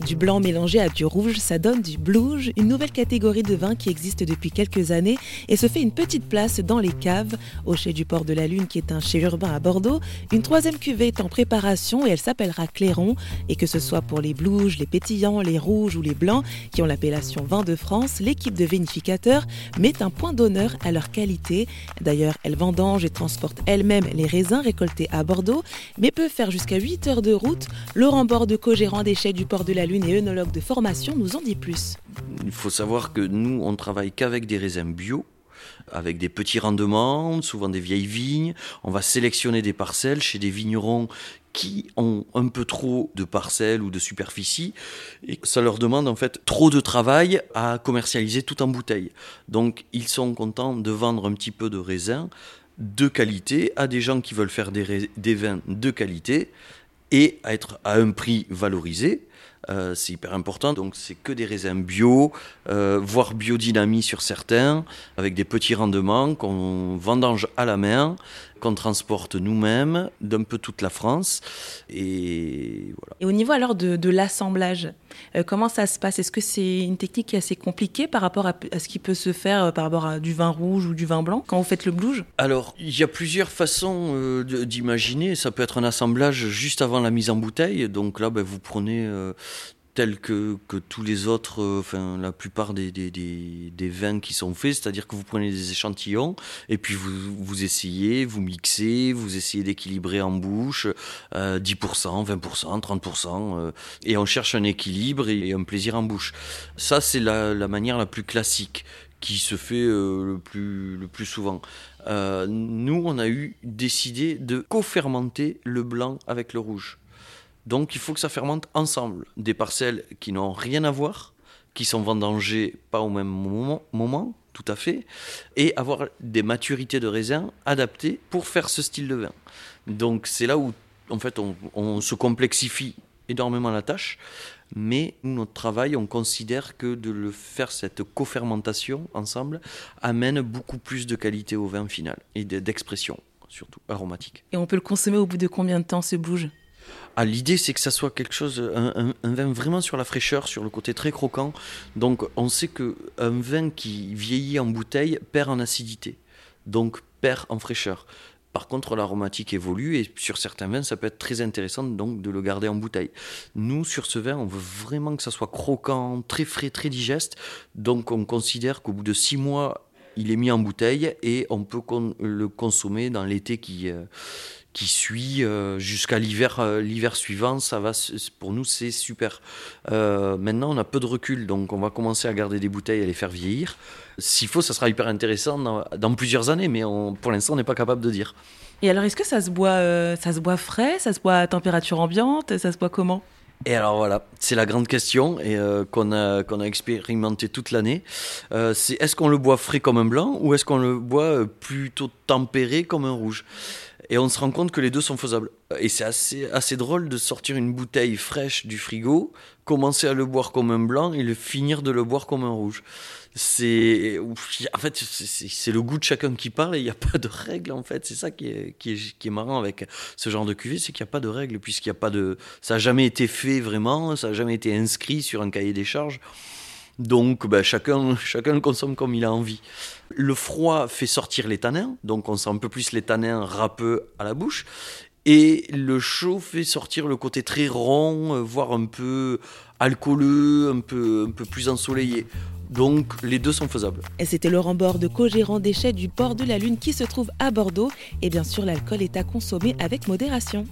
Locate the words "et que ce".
13.48-13.78